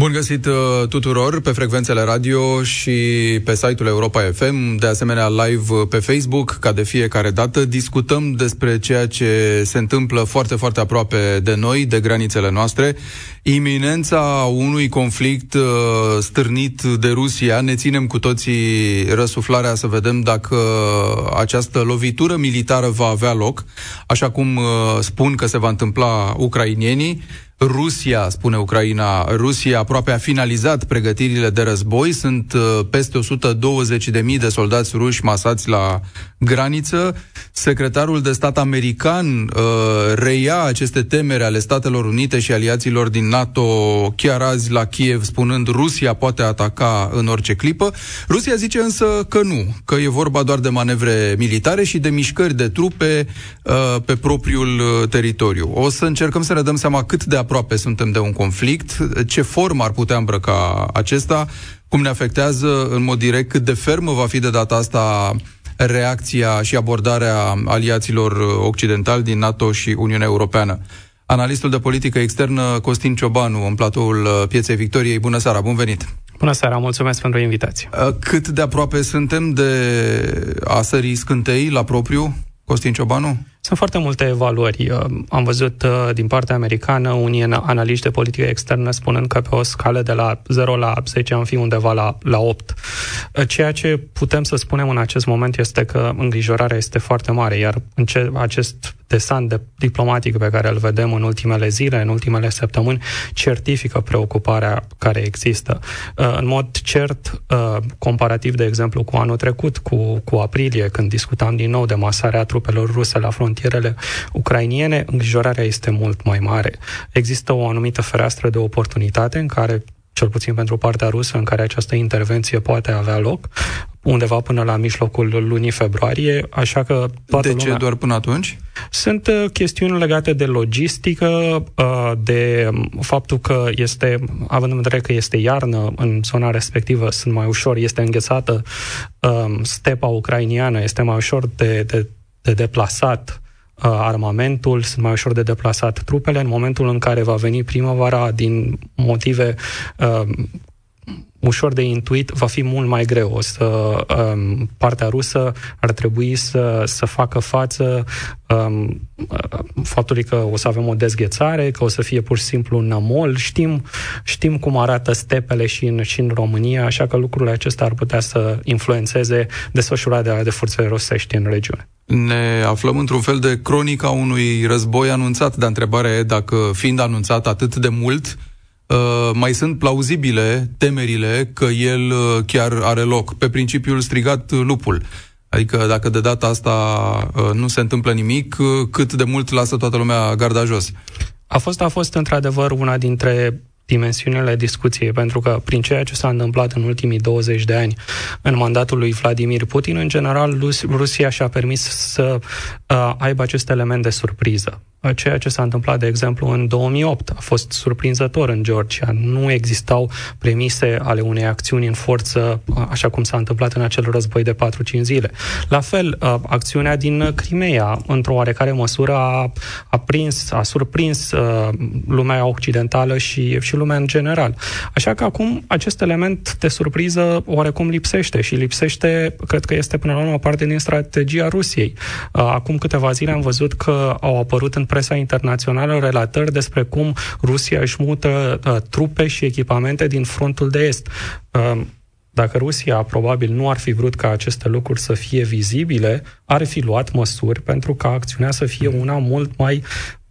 [0.00, 2.90] Bun găsit uh, tuturor pe frecvențele radio și
[3.44, 7.64] pe site-ul Europa FM, de asemenea live uh, pe Facebook, ca de fiecare dată.
[7.64, 12.96] Discutăm despre ceea ce se întâmplă foarte, foarte aproape de noi, de granițele noastre.
[13.42, 14.20] Iminența
[14.52, 15.62] unui conflict uh,
[16.20, 17.60] stârnit de Rusia.
[17.60, 20.56] Ne ținem cu toții răsuflarea să vedem dacă
[21.36, 23.64] această lovitură militară va avea loc,
[24.06, 24.64] așa cum uh,
[25.00, 27.22] spun că se va întâmpla ucrainienii.
[27.66, 32.12] Rusia, spune Ucraina, Rusia aproape a finalizat pregătirile de război.
[32.12, 36.00] Sunt uh, peste 120.000 de soldați ruși masați la
[36.38, 37.16] graniță.
[37.52, 43.64] Secretarul de stat american uh, reia aceste temere ale Statelor Unite și aliaților din NATO
[44.16, 47.92] chiar azi la Kiev, spunând Rusia poate ataca în orice clipă.
[48.28, 52.54] Rusia zice însă că nu, că e vorba doar de manevre militare și de mișcări
[52.54, 53.26] de trupe
[53.62, 55.70] uh, pe propriul uh, teritoriu.
[55.74, 59.42] O să încercăm să ne dăm seama cât de aproape suntem de un conflict, ce
[59.42, 61.46] formă ar putea îmbrăca acesta,
[61.88, 65.34] cum ne afectează în mod direct, cât de fermă va fi de data asta
[65.76, 68.32] reacția și abordarea aliaților
[68.66, 70.78] occidentali din NATO și Uniunea Europeană.
[71.26, 75.18] Analistul de politică externă Costin Ciobanu în platoul Pieței Victoriei.
[75.18, 76.08] Bună seara, bun venit!
[76.38, 77.88] Bună seara, mulțumesc pentru invitație.
[78.20, 79.72] Cât de aproape suntem de
[80.64, 83.38] a sări scântei la propriu, Costin Ciobanu?
[83.62, 84.90] Sunt foarte multe evaluări.
[84.90, 89.54] Uh, am văzut uh, din partea americană unii analiști de politică externă spunând că pe
[89.54, 92.74] o scală de la 0 la 10 am fi undeva la, la 8.
[93.34, 97.56] Uh, ceea ce putem să spunem în acest moment este că îngrijorarea este foarte mare,
[97.56, 102.08] iar în ce, acest desant de diplomatic pe care îl vedem în ultimele zile, în
[102.08, 105.80] ultimele săptămâni, certifică preocuparea care există.
[106.14, 107.42] În mod cert,
[107.98, 112.44] comparativ, de exemplu, cu anul trecut, cu, cu aprilie, când discutam din nou de masarea
[112.44, 113.96] trupelor ruse la front frontierele
[114.32, 116.78] ucrainiene, îngrijorarea este mult mai mare.
[117.12, 121.62] Există o anumită fereastră de oportunitate în care cel puțin pentru partea rusă, în care
[121.62, 123.48] această intervenție poate avea loc,
[124.02, 127.78] undeva până la mijlocul lunii februarie, așa că toată De ce lumea...
[127.78, 128.58] doar până atunci?
[128.90, 131.26] Sunt uh, chestiuni legate de logistică,
[131.76, 137.10] uh, de um, faptul că este, având în vedere că este iarnă în zona respectivă,
[137.10, 138.62] sunt mai ușor, este înghețată
[139.20, 142.06] um, stepa ucrainiană, este mai ușor de, de
[142.42, 143.49] de deplasat uh,
[143.82, 148.78] armamentul, sunt mai ușor de deplasat trupele în momentul în care va veni primăvara din
[148.94, 149.54] motive
[149.98, 150.28] uh,
[151.40, 153.30] ușor de intuit, va fi mult mai greu.
[153.34, 158.04] O să, um, partea rusă ar trebui să, să facă față
[158.48, 159.08] um,
[159.82, 162.86] faptului că o să avem o dezghețare, că o să fie pur și simplu un
[162.86, 163.36] nămol.
[163.36, 163.82] Știm,
[164.24, 168.20] știm cum arată stepele și în, și în România, așa că lucrurile acestea ar putea
[168.20, 171.88] să influențeze desfășurarea de, de forțe rusești în regiune.
[172.04, 177.46] Ne aflăm într-un fel de cronica unui război anunțat, dar întrebarea e dacă, fiind anunțat
[177.46, 178.38] atât de mult,
[178.90, 185.02] Uh, mai sunt plauzibile temerile că el uh, chiar are loc, pe principiul strigat lupul.
[185.48, 186.70] Adică dacă de data asta
[187.34, 188.56] uh, nu se întâmplă nimic,
[188.90, 190.90] cât de mult lasă toată lumea garda jos.
[191.46, 196.28] A fost, a fost într-adevăr una dintre dimensiunile discuției, pentru că prin ceea ce s-a
[196.28, 197.94] întâmplat în ultimii 20 de ani
[198.42, 200.58] în mandatul lui Vladimir Putin, în general,
[200.88, 202.38] Rusia și-a permis să
[202.86, 204.80] uh, aibă acest element de surpriză
[205.14, 207.30] ceea ce s-a întâmplat, de exemplu, în 2008.
[207.30, 209.10] A fost surprinzător în Georgia.
[209.12, 214.42] Nu existau premise ale unei acțiuni în forță, așa cum s-a întâmplat în acel război
[214.42, 214.56] de 4-5
[215.00, 215.30] zile.
[215.68, 219.52] La fel, acțiunea din Crimea, într-o oarecare măsură, a,
[219.88, 221.30] a prins, a surprins
[222.08, 224.56] lumea occidentală și, și lumea în general.
[224.94, 230.12] Așa că acum acest element de surpriză oarecum lipsește și lipsește, cred că este până
[230.12, 231.94] la urmă parte din strategia Rusiei.
[232.32, 237.80] Acum câteva zile am văzut că au apărut în presa internațională relatări despre cum Rusia
[237.80, 241.08] își mută uh, trupe și echipamente din frontul de est.
[241.50, 241.80] Uh,
[242.30, 246.80] dacă Rusia probabil nu ar fi vrut ca aceste lucruri să fie vizibile, ar fi
[246.80, 249.82] luat măsuri pentru ca acțiunea să fie una mult mai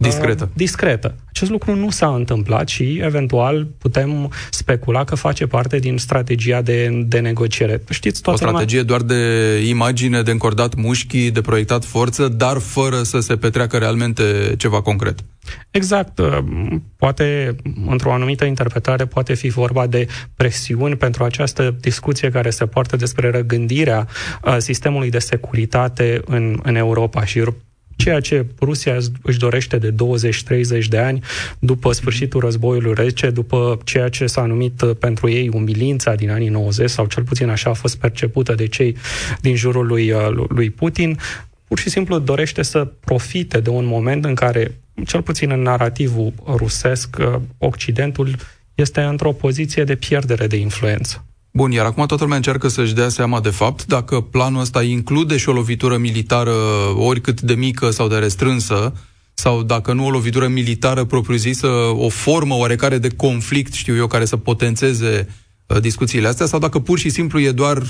[0.07, 0.43] discretă.
[0.43, 1.15] Uh, discretă.
[1.29, 7.03] Acest lucru nu s-a întâmplat și eventual putem specula că face parte din strategia de,
[7.05, 7.81] de negociere.
[7.89, 8.97] Știți, toată o strategie lumea...
[8.97, 14.53] doar de imagine, de încordat mușchii, de proiectat forță, dar fără să se petreacă realmente
[14.57, 15.19] ceva concret.
[15.71, 16.19] Exact.
[16.19, 16.37] Uh,
[16.97, 17.55] poate,
[17.87, 23.31] într-o anumită interpretare, poate fi vorba de presiuni pentru această discuție care se poartă despre
[23.31, 24.07] răgândirea
[24.43, 27.39] uh, sistemului de securitate în, în Europa și
[28.03, 29.93] ceea ce Rusia își dorește de
[30.83, 31.23] 20-30 de ani
[31.59, 36.49] după sfârșitul războiului rece, după ceea ce s-a numit uh, pentru ei umilința din anii
[36.49, 38.95] 90, sau cel puțin așa a fost percepută de cei
[39.41, 41.17] din jurul lui, uh, lui Putin,
[41.67, 46.33] pur și simplu dorește să profite de un moment în care, cel puțin în narativul
[46.45, 48.35] rusesc, uh, Occidentul
[48.75, 51.28] este într-o poziție de pierdere de influență.
[51.51, 55.37] Bun, iar acum toată lumea încearcă să-și dea seama de fapt dacă planul ăsta include
[55.37, 56.53] și o lovitură militară
[56.95, 58.93] oricât de mică sau de restrânsă,
[59.33, 64.25] sau dacă nu o lovitură militară propriu-zisă, o formă oarecare de conflict, știu eu, care
[64.25, 65.27] să potențeze
[65.65, 67.83] uh, discuțiile astea, sau dacă pur și simplu e doar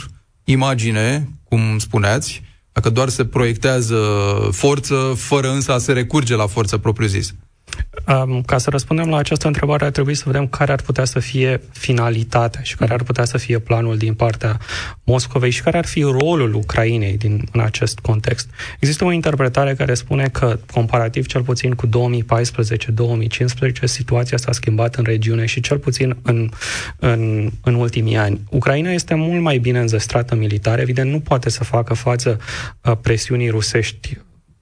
[0.43, 2.41] imagine, cum spuneați,
[2.71, 3.99] dacă doar se proiectează
[4.51, 7.33] forță, fără însă a se recurge la forță propriu-zisă.
[8.07, 11.19] Um, ca să răspundem la această întrebare, ar trebui să vedem care ar putea să
[11.19, 14.57] fie finalitatea și care ar putea să fie planul din partea
[15.03, 18.49] Moscovei și care ar fi rolul Ucrainei din, în acest context.
[18.79, 21.91] Există o interpretare care spune că, comparativ cel puțin cu 2014-2015,
[23.83, 26.49] situația s-a schimbat în regiune și cel puțin în,
[26.99, 28.41] în, în ultimii ani.
[28.49, 32.39] Ucraina este mult mai bine înzestrată militar, evident nu poate să facă față
[32.81, 34.17] uh, presiunii rusești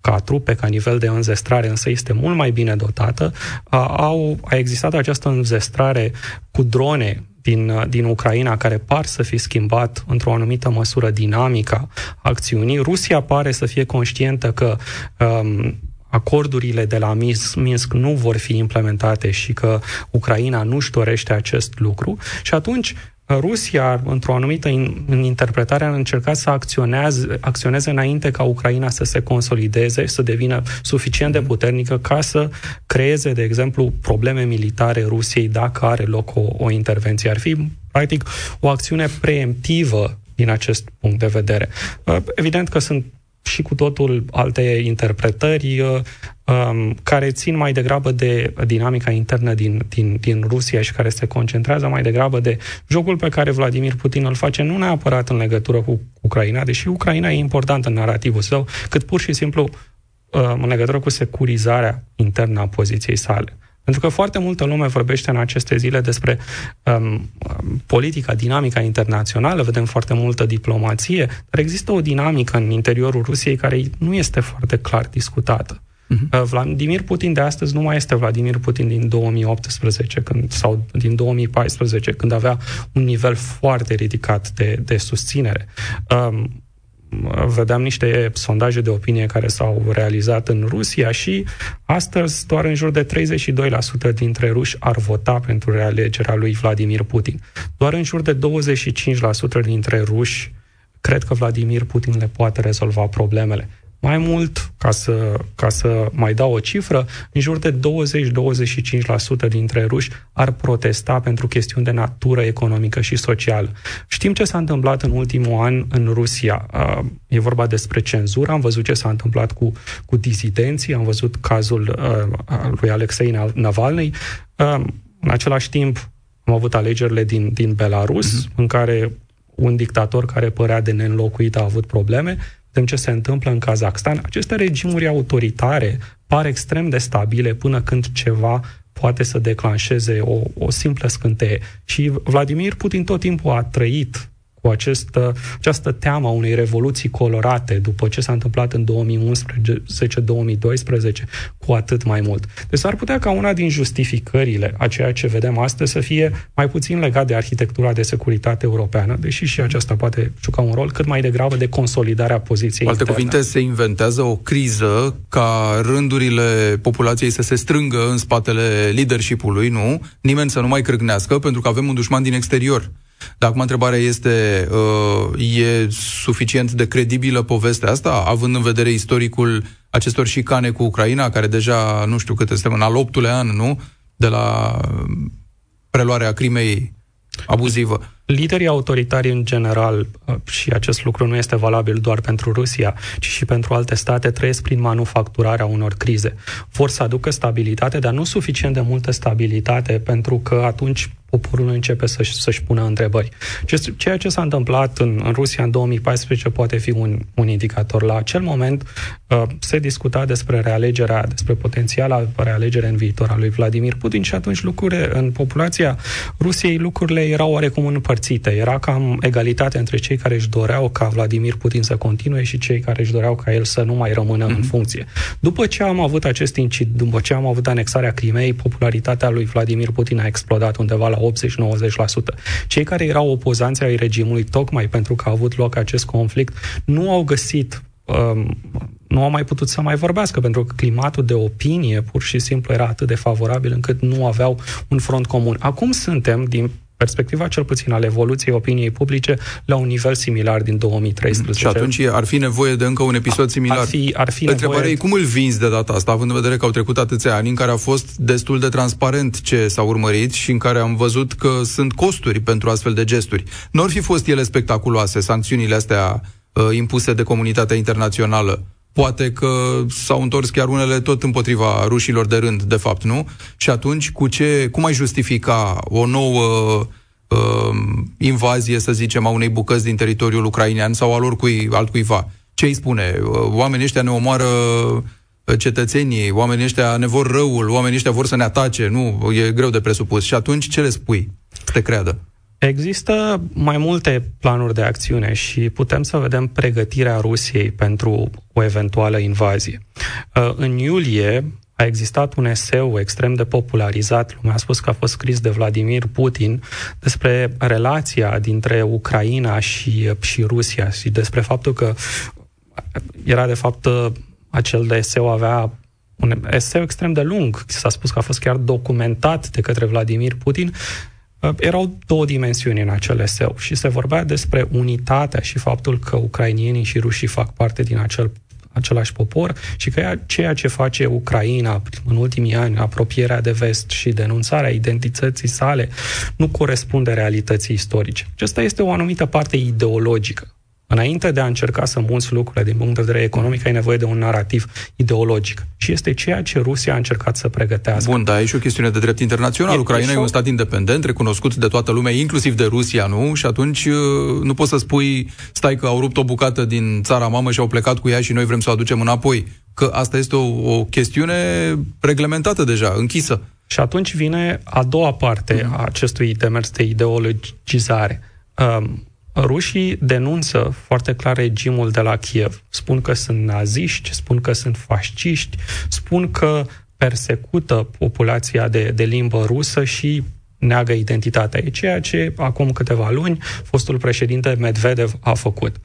[0.09, 3.33] ca trupe, ca nivel de înzestrare, însă este mult mai bine dotată.
[3.63, 6.11] A, au, a existat această înzestrare
[6.51, 11.87] cu drone din, din Ucraina, care par să fi schimbat într-o anumită măsură dinamica
[12.21, 12.77] acțiunii.
[12.77, 14.77] Rusia pare să fie conștientă că
[15.19, 15.79] um,
[16.09, 17.13] acordurile de la
[17.55, 19.79] Minsk nu vor fi implementate și că
[20.09, 22.95] Ucraina nu-și dorește acest lucru și atunci
[23.29, 29.03] Rusia, într-o anumită in, în interpretare, a încercat să acționeze, acționeze înainte ca Ucraina să
[29.03, 32.49] se consolideze, să devină suficient de puternică ca să
[32.85, 37.29] creeze, de exemplu, probleme militare Rusiei dacă are loc o, o intervenție.
[37.29, 38.23] Ar fi, practic,
[38.59, 41.69] o acțiune preemptivă din acest punct de vedere.
[42.35, 43.05] Evident că sunt
[43.47, 45.99] și cu totul alte interpretări uh,
[46.43, 51.25] um, care țin mai degrabă de dinamica internă din, din, din Rusia și care se
[51.25, 52.57] concentrează mai degrabă de
[52.87, 57.29] jocul pe care Vladimir Putin îl face nu neapărat în legătură cu Ucraina, deși Ucraina
[57.29, 59.63] e importantă în narrativul său, cât pur și simplu
[60.31, 63.57] uh, în legătură cu securizarea internă a poziției sale.
[63.87, 66.39] Pentru că foarte multă lume vorbește în aceste zile despre
[66.83, 67.29] um,
[67.85, 73.81] politica, dinamica internațională, vedem foarte multă diplomație, dar există o dinamică în interiorul Rusiei care
[73.97, 75.81] nu este foarte clar discutată.
[75.81, 76.43] Uh-huh.
[76.43, 82.11] Vladimir Putin de astăzi nu mai este Vladimir Putin din 2018 când, sau din 2014,
[82.11, 82.57] când avea
[82.93, 85.67] un nivel foarte ridicat de, de susținere.
[86.09, 86.63] Um,
[87.47, 91.45] vedeam niște sondaje de opinie care s-au realizat în Rusia și
[91.85, 93.05] astăzi doar în jur de
[94.11, 97.39] 32% dintre ruși ar vota pentru realegerea lui Vladimir Putin.
[97.77, 100.53] Doar în jur de 25% dintre ruși
[101.01, 103.69] cred că Vladimir Putin le poate rezolva problemele.
[103.99, 109.83] Mai mult, ca să, ca să mai dau o cifră, în jur de 20-25% dintre
[109.85, 113.71] ruși ar protesta pentru chestiuni de natură economică și socială.
[114.07, 116.65] Știm ce s-a întâmplat în ultimul an în Rusia.
[117.27, 119.71] E vorba despre cenzură, am văzut ce s-a întâmplat cu,
[120.05, 121.99] cu dizidenții, am văzut cazul
[122.79, 124.11] lui Alexei Navalny.
[125.19, 126.09] În același timp,
[126.43, 128.55] am avut alegerile din, din Belarus, uh-huh.
[128.55, 129.11] în care
[129.55, 132.37] un dictator care părea de neînlocuit a avut probleme
[132.77, 134.19] Vedem ce se întâmplă în Kazakhstan.
[134.23, 138.61] Aceste regimuri autoritare par extrem de stabile până când ceva
[138.93, 141.59] poate să declanșeze o, o simplă scânteie.
[141.85, 144.29] Și Vladimir Putin tot timpul a trăit
[144.61, 148.87] cu această, această teamă a unei revoluții colorate după ce s-a întâmplat în 2011-2012
[151.57, 152.45] cu atât mai mult.
[152.69, 156.69] Deci s-ar putea ca una din justificările a ceea ce vedem astăzi să fie mai
[156.69, 161.05] puțin legat de arhitectura de securitate europeană, deși și aceasta poate juca un rol cât
[161.05, 163.23] mai degrabă de consolidarea poziției Alte interne.
[163.23, 170.01] cuvinte, se inventează o criză ca rândurile populației să se strângă în spatele leadership-ului, nu?
[170.21, 172.91] Nimeni să nu mai crâgnească, pentru că avem un dușman din exterior.
[173.37, 179.63] Dar acum întrebarea este, uh, e suficient de credibilă povestea asta, având în vedere istoricul
[179.89, 183.81] acestor șicane cu Ucraina, care deja, nu știu cât este, în al optulea an, nu?
[184.15, 184.79] De la
[185.89, 186.93] preluarea crimei
[187.45, 188.01] abuzivă.
[188.25, 193.25] Liderii autoritari în general, uh, și acest lucru nu este valabil doar pentru Rusia, ci
[193.25, 196.35] și pentru alte state, trăiesc prin manufacturarea unor crize.
[196.71, 202.07] Vor să aducă stabilitate, dar nu suficient de multă stabilitate, pentru că atunci poporul începe
[202.07, 203.29] să-și, să-și pună întrebări.
[203.97, 208.03] Ceea ce s-a întâmplat în, în Rusia în 2014 poate fi un, un indicator.
[208.03, 208.83] La acel moment
[209.27, 214.35] uh, se discuta despre realegerea, despre potențiala realegere în viitor a lui Vladimir Putin și
[214.35, 215.97] atunci lucrurile în populația
[216.39, 218.55] Rusiei lucrurile erau oarecum împărțite.
[218.55, 222.79] Era cam egalitate între cei care își doreau ca Vladimir Putin să continue și cei
[222.79, 224.49] care își doreau ca el să nu mai rămână mm-hmm.
[224.49, 224.67] în mhm.
[224.67, 225.05] funcție.
[225.39, 229.91] După ce am avut acest incid, după ce am avut anexarea Crimei, popularitatea lui Vladimir
[229.91, 232.39] Putin a explodat undeva la 80-90%.
[232.67, 236.53] Cei care erau opozanți ai regimului, tocmai pentru că a avut loc acest conflict,
[236.85, 238.57] nu au găsit um,
[239.07, 242.73] nu au mai putut să mai vorbească, pentru că climatul de opinie pur și simplu
[242.73, 245.57] era atât de favorabil încât nu aveau un front comun.
[245.59, 250.77] Acum suntem, din perspectiva cel puțin al evoluției opiniei publice la un nivel similar din
[250.77, 251.67] 2013.
[251.67, 253.77] Și atunci ar fi nevoie de încă un episod similar.
[253.77, 254.93] Ar fi, ar fi Întrebarea nevoie...
[254.93, 257.49] e cum îl vinzi de data asta, având în vedere că au trecut atâția ani
[257.49, 261.33] în care a fost destul de transparent ce s-a urmărit și în care am văzut
[261.33, 263.43] că sunt costuri pentru astfel de gesturi.
[263.71, 266.21] Nu ar fi fost ele spectaculoase, sancțiunile astea
[266.53, 268.65] uh, impuse de comunitatea internațională
[268.97, 273.29] poate că s-au întors chiar unele tot împotriva rușilor de rând, de fapt, nu?
[273.57, 276.43] Și atunci, cu ce, cum ai justifica o nouă
[277.27, 277.37] uh,
[278.17, 282.29] invazie, să zicem, a unei bucăți din teritoriul ucrainean sau al oricui altcuiva?
[282.53, 283.19] Ce îi spune?
[283.21, 288.25] Uh, oamenii ăștia ne omoară uh, cetățenii, oamenii ăștia ne vor răul, oamenii ăștia vor
[288.25, 289.31] să ne atace, nu?
[289.31, 290.23] E greu de presupus.
[290.23, 291.31] Și atunci ce le spui?
[291.51, 292.26] Să te creadă.
[292.57, 299.17] Există mai multe planuri de acțiune și putem să vedem pregătirea Rusiei pentru o eventuală
[299.17, 299.85] invazie.
[300.35, 304.93] Uh, în iulie a existat un eseu extrem de popularizat, lumea a spus că a
[304.93, 306.63] fost scris de Vladimir Putin,
[306.99, 311.93] despre relația dintre Ucraina și, și Rusia și despre faptul că
[313.23, 314.07] era de fapt uh,
[314.49, 315.71] acel de eseu avea
[316.15, 320.35] un eseu extrem de lung, s-a spus că a fost chiar documentat de către Vladimir
[320.35, 321.16] Putin, Uh,
[321.59, 326.83] erau două dimensiuni în acel eseu și se vorbea despre unitatea și faptul că ucrainienii
[326.83, 328.31] și rușii fac parte din acel
[328.71, 334.09] același popor și că ceea ce face Ucraina în ultimii ani, apropierea de vest și
[334.09, 335.89] denunțarea identității sale,
[336.35, 338.27] nu corespunde realității istorice.
[338.33, 340.56] Acesta este o anumită parte ideologică
[340.89, 344.05] Înainte de a încerca să mulți lucrurile din punct de vedere economic, ai nevoie de
[344.05, 344.65] un narativ
[344.95, 345.65] ideologic.
[345.77, 348.11] Și este ceea ce Rusia a încercat să pregătească.
[348.11, 349.75] Bun, dar e și o chestiune de drept internațional.
[349.75, 353.33] E, Ucraina e, e un stat independent, recunoscut de toată lumea, inclusiv de Rusia, nu?
[353.33, 353.93] Și atunci uh,
[354.43, 357.67] nu poți să spui, stai că au rupt o bucată din țara mamă și au
[357.67, 359.47] plecat cu ea și noi vrem să o aducem înapoi.
[359.73, 361.35] Că asta este o, o chestiune
[361.99, 363.41] reglementată deja, închisă.
[363.65, 368.21] Și atunci vine a doua parte a acestui demers de ideologizare.
[368.79, 369.07] Um,
[369.41, 372.63] Rușii denunță foarte clar regimul de la Kiev.
[372.69, 376.65] Spun că sunt naziști, spun că sunt fasciști, spun că
[376.97, 380.23] persecută populația de, de limbă rusă și
[380.57, 381.61] neagă identitatea.
[381.63, 385.75] E ceea ce acum câteva luni fostul președinte Medvedev a făcut.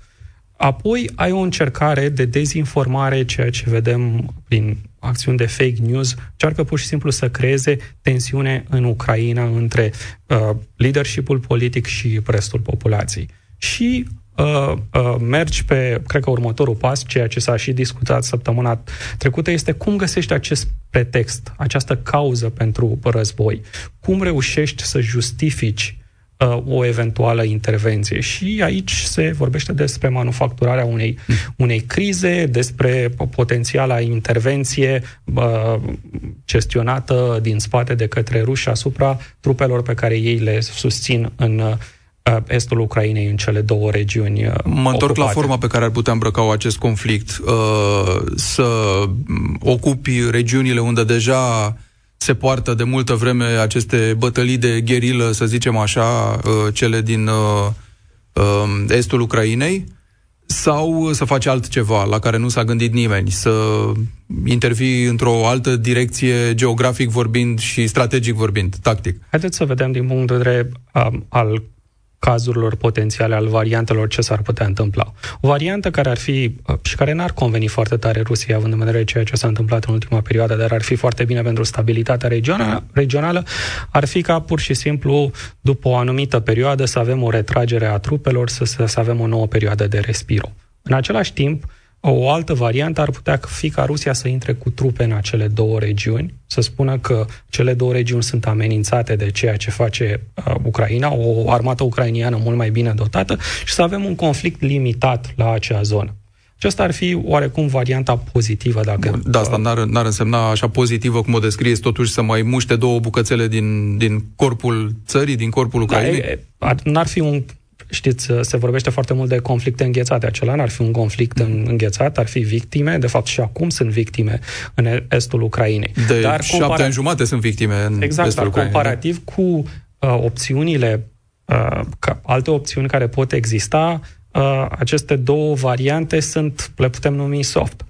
[0.56, 6.64] Apoi ai o încercare de dezinformare, ceea ce vedem prin acțiuni de fake news, încearcă
[6.64, 9.92] pur și simplu să creeze tensiune în Ucraina între
[10.26, 13.28] uh, leadershipul politic și restul populației
[13.62, 18.82] și uh, uh, mergi pe, cred că următorul pas, ceea ce s-a și discutat săptămâna
[19.18, 23.60] trecută, este cum găsești acest pretext, această cauză pentru război.
[24.00, 25.98] Cum reușești să justifici
[26.36, 28.20] uh, o eventuală intervenție.
[28.20, 31.18] Și aici se vorbește despre manufacturarea unei,
[31.56, 35.02] unei crize, despre potențiala intervenție
[35.34, 35.74] uh,
[36.46, 41.74] gestionată din spate de către ruși asupra trupelor pe care ei le susțin în uh,
[41.74, 42.01] Uh,
[42.46, 45.20] estul Ucrainei în cele două regiuni uh, Mă întorc ocupate.
[45.20, 47.38] la forma pe care ar putea îmbrăca acest conflict.
[47.46, 48.66] Uh, să
[49.60, 51.76] ocupi regiunile unde deja
[52.16, 56.40] se poartă de multă vreme aceste bătălii de gherilă, să zicem așa,
[56.72, 57.30] cele din
[58.88, 59.84] estul Ucrainei,
[60.46, 63.82] sau să faci altceva la care nu s-a gândit nimeni, să
[64.44, 69.20] intervii într-o altă direcție geografic vorbind și strategic vorbind, tactic.
[69.30, 71.62] Haideți să vedem din punct de vedere um, al
[72.24, 75.12] cazurilor potențiale, al variantelor ce s-ar putea întâmpla.
[75.40, 78.78] O variantă care ar fi uh, și care n-ar conveni foarte tare Rusiei, având în
[78.78, 82.28] vedere ceea ce s-a întâmplat în ultima perioadă, dar ar fi foarte bine pentru stabilitatea
[82.28, 83.44] regională, regională
[83.90, 87.98] ar fi ca pur și simplu, după o anumită perioadă, să avem o retragere a
[87.98, 90.52] trupelor, să, să avem o nouă perioadă de respiro.
[90.82, 91.64] În același timp,
[92.10, 95.78] o altă variantă ar putea fi ca Rusia să intre cu trupe în acele două
[95.78, 101.12] regiuni, să spună că cele două regiuni sunt amenințate de ceea ce face uh, Ucraina,
[101.14, 105.82] o armată ucrainiană mult mai bine dotată și să avem un conflict limitat la acea
[105.82, 106.16] zonă.
[106.56, 108.80] Și asta ar fi oarecum varianta pozitivă.
[108.84, 112.42] Dacă, Bun, da, asta n-ar, n-ar însemna așa pozitivă cum o descrieți, totuși să mai
[112.42, 116.38] muște două bucățele din, din corpul țării, din corpul da, Ucrainei?
[116.58, 117.42] Da, n-ar fi un
[117.90, 120.26] știți, se vorbește foarte mult de conflicte înghețate.
[120.26, 121.64] Acela n-ar fi un conflict mm.
[121.66, 122.98] înghețat, ar fi victime.
[122.98, 124.40] De fapt, și acum sunt victime
[124.74, 125.92] în estul Ucrainei.
[126.06, 126.84] De dar șapte compara...
[126.84, 128.72] ani jumate sunt victime în exact, estul Ucrainei.
[128.72, 129.64] comparativ cu uh,
[129.98, 131.06] opțiunile,
[131.44, 134.00] uh, ca, alte opțiuni care pot exista,
[134.32, 137.84] uh, aceste două variante sunt, le putem numi soft.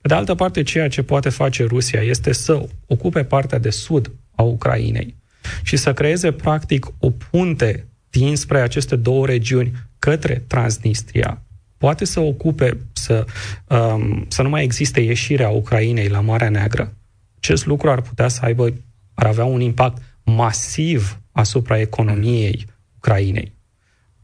[0.00, 4.12] Pe de altă parte, ceea ce poate face Rusia este să ocupe partea de sud
[4.34, 5.16] a Ucrainei
[5.62, 11.42] și să creeze, practic, o punte dinspre aceste două regiuni către Transnistria,
[11.78, 13.24] poate să ocupe, să,
[13.68, 16.92] um, să nu mai existe ieșirea Ucrainei la Marea Neagră,
[17.36, 18.72] acest lucru ar putea să aibă,
[19.14, 22.66] ar avea un impact masiv asupra economiei
[22.96, 23.52] Ucrainei.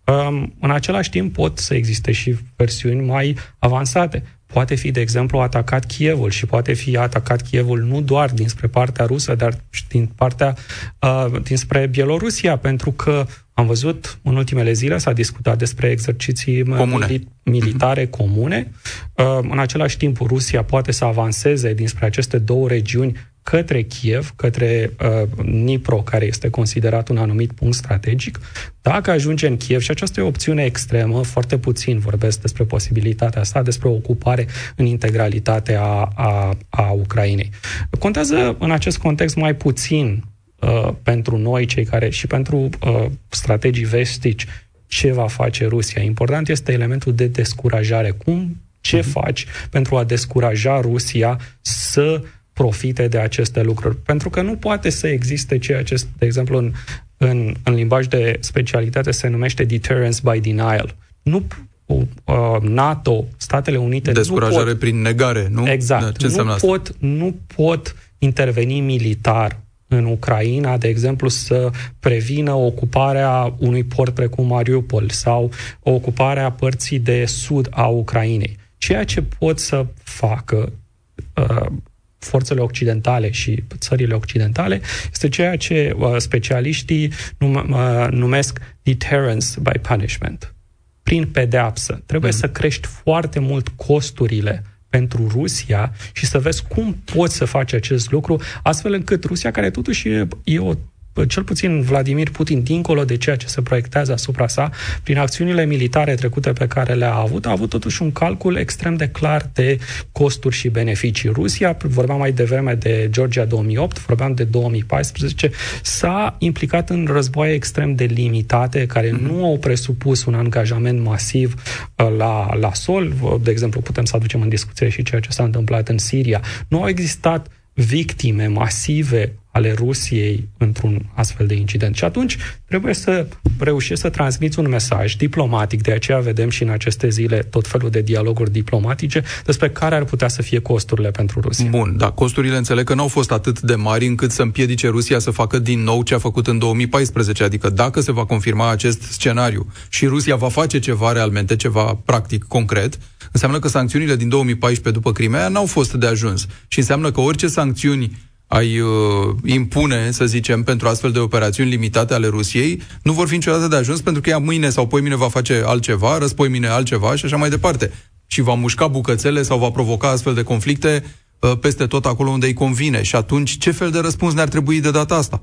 [0.04, 4.23] Um, în același timp pot să existe și versiuni mai avansate.
[4.52, 9.04] Poate fi, de exemplu, atacat Kievul și poate fi atacat Kievul nu doar dinspre partea
[9.04, 10.56] rusă, dar și din partea
[11.00, 17.06] uh, dinspre Bielorusia, pentru că am văzut în ultimele zile s-a discutat despre exerciții comune.
[17.06, 18.10] Mili- militare mm-hmm.
[18.10, 18.72] comune.
[19.14, 23.12] Uh, în același timp, Rusia poate să avanseze dinspre aceste două regiuni
[23.50, 28.40] către Kiev, către uh, Nipro, care este considerat un anumit punct strategic.
[28.82, 33.40] Dacă ajunge în Kiev, și aceasta e o opțiune extremă, foarte puțin vorbesc despre posibilitatea
[33.40, 37.50] asta, despre ocupare în integralitate a, a, a Ucrainei.
[37.98, 40.24] Contează în acest context mai puțin
[40.58, 44.46] uh, pentru noi, cei care și pentru uh, strategii vestici,
[44.86, 46.02] ce va face Rusia.
[46.02, 48.10] Important este elementul de descurajare.
[48.10, 49.12] Cum, ce uh-huh.
[49.12, 52.22] faci pentru a descuraja Rusia să
[52.58, 53.96] profite de aceste lucruri.
[53.96, 56.72] Pentru că nu poate să existe ceea ce, de exemplu, în,
[57.16, 60.94] în, în limbaj de specialitate se numește deterrence by denial.
[61.22, 61.42] Nu
[61.86, 62.04] uh,
[62.60, 64.12] NATO, Statele Unite...
[64.12, 65.70] Descurajare nu pot, prin negare, nu?
[65.70, 66.16] Exact.
[66.16, 73.84] Ce nu, pot, nu pot interveni militar în Ucraina, de exemplu, să prevină ocuparea unui
[73.84, 75.50] port precum Mariupol sau
[75.82, 78.56] ocuparea părții de sud a Ucrainei.
[78.78, 80.72] Ceea ce pot să facă
[81.34, 81.66] uh,
[82.18, 89.78] forțele occidentale și țările occidentale este ceea ce uh, specialiștii num- uh, numesc deterrence by
[89.78, 90.54] punishment.
[91.02, 92.02] Prin pedeapsă.
[92.06, 92.38] Trebuie mm.
[92.38, 98.10] să crești foarte mult costurile pentru Rusia și să vezi cum poți să faci acest
[98.10, 100.75] lucru, astfel încât Rusia, care totuși e, e o
[101.26, 104.70] cel puțin Vladimir Putin, dincolo de ceea ce se proiectează asupra sa,
[105.02, 109.08] prin acțiunile militare trecute pe care le-a avut, a avut totuși un calcul extrem de
[109.08, 109.78] clar de
[110.12, 111.28] costuri și beneficii.
[111.28, 115.50] Rusia, vorbeam mai devreme de Georgia 2008, vorbeam de 2014,
[115.83, 119.26] s-a implicat în războaie extrem de limitate, care mm-hmm.
[119.26, 123.12] nu au presupus un angajament masiv uh, la, la sol.
[123.42, 126.40] De exemplu, putem să aducem în discuție și ceea ce s-a întâmplat în Siria.
[126.68, 127.46] Nu au existat
[127.84, 131.96] victime masive ale Rusiei într-un astfel de incident.
[131.96, 133.26] Și atunci trebuie să
[133.58, 137.90] reușești să transmiți un mesaj diplomatic, de aceea vedem și în aceste zile tot felul
[137.90, 141.68] de dialoguri diplomatice despre care ar putea să fie costurile pentru Rusia.
[141.68, 145.18] Bun, da, costurile înțeleg că nu au fost atât de mari încât să împiedice Rusia
[145.18, 149.02] să facă din nou ce a făcut în 2014, adică dacă se va confirma acest
[149.02, 152.98] scenariu și Rusia va face ceva realmente, ceva practic concret,
[153.32, 157.46] înseamnă că sancțiunile din 2014 după Crimea n-au fost de ajuns și înseamnă că orice
[157.46, 158.16] sancțiuni
[158.48, 158.88] ai uh,
[159.44, 163.76] impune, să zicem, pentru astfel de operațiuni limitate ale Rusiei, nu vor fi niciodată de
[163.76, 167.36] ajuns pentru că ea mâine sau mine va face altceva, răspoi mine altceva și așa
[167.36, 167.92] mai departe.
[168.26, 171.04] Și va mușca bucățele sau va provoca astfel de conflicte
[171.38, 173.02] uh, peste tot acolo unde îi convine.
[173.02, 175.42] Și atunci, ce fel de răspuns ne-ar trebui de data asta?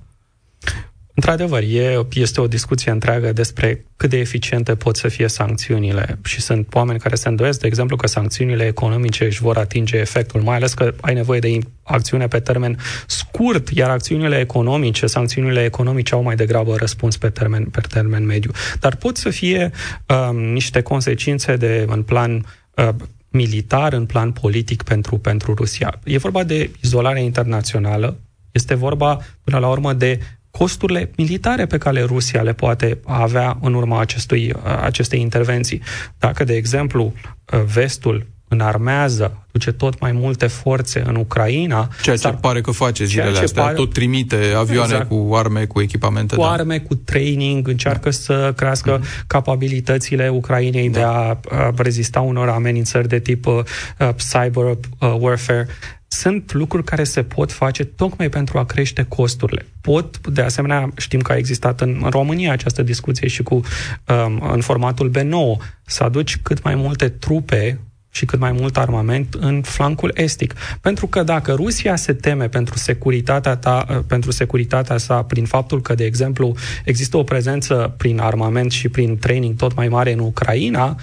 [1.15, 6.41] Într-adevăr, e, este o discuție întreagă despre cât de eficiente pot să fie sancțiunile și
[6.41, 10.55] sunt oameni care se îndoiesc, de exemplu, că sancțiunile economice își vor atinge efectul, mai
[10.55, 16.23] ales că ai nevoie de acțiune pe termen scurt, iar acțiunile economice, sancțiunile economice au
[16.23, 18.51] mai degrabă răspuns pe termen, pe termen mediu.
[18.79, 19.71] Dar pot să fie
[20.07, 22.89] um, niște consecințe de, în plan uh,
[23.29, 25.99] militar, în plan politic pentru, pentru Rusia.
[26.03, 28.19] E vorba de izolare internațională,
[28.51, 30.19] este vorba, până la urmă, de
[30.57, 35.81] costurile militare pe care Rusia le poate avea în urma acestui, acestei intervenții.
[36.17, 37.13] Dacă, de exemplu,
[37.73, 41.89] vestul înarmează, duce tot mai multe forțe în Ucraina.
[42.01, 43.75] Ceea ce pare că face zilele astea, pare...
[43.75, 45.09] tot trimite avioane exact.
[45.09, 46.35] cu arme, cu echipamente.
[46.35, 46.51] Cu da.
[46.51, 48.11] arme, cu training, încearcă da.
[48.11, 49.27] să crească mm-hmm.
[49.27, 50.99] capabilitățile Ucrainei da.
[50.99, 53.59] de a, a rezista unor amenințări de tip uh,
[54.31, 55.67] cyber uh, warfare
[56.15, 59.65] sunt lucruri care se pot face tocmai pentru a crește costurile.
[59.81, 64.49] Pot, de asemenea, știm că a existat în, în România această discuție și cu um,
[64.51, 69.61] în formatul B9, să aduci cât mai multe trupe și cât mai mult armament în
[69.61, 70.53] flancul estic.
[70.81, 75.95] Pentru că dacă Rusia se teme pentru securitatea, ta, pentru securitatea sa prin faptul că,
[75.95, 80.95] de exemplu, există o prezență prin armament și prin training tot mai mare în Ucraina,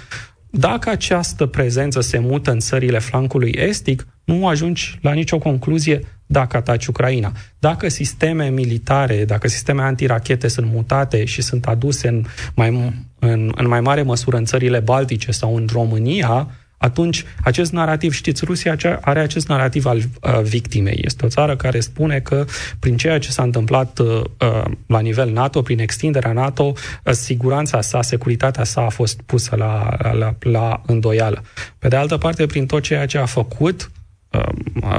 [0.51, 6.57] dacă această prezență se mută în țările flancului estic, nu ajungi la nicio concluzie dacă
[6.57, 7.33] ataci Ucraina.
[7.59, 13.69] Dacă sisteme militare, dacă sisteme antirachete sunt mutate și sunt aduse în mai, în, în
[13.69, 19.21] mai mare măsură în țările baltice sau în România, atunci acest narativ, știți, Rusia are
[19.21, 21.01] acest narativ al uh, victimei.
[21.05, 22.45] Este o țară care spune că
[22.79, 27.81] prin ceea ce s-a întâmplat uh, uh, la nivel NATO, prin extinderea NATO, uh, siguranța
[27.81, 31.43] sa, securitatea sa a fost pusă la, la, la îndoială.
[31.79, 34.02] Pe de altă parte, prin tot ceea ce a făcut, uh,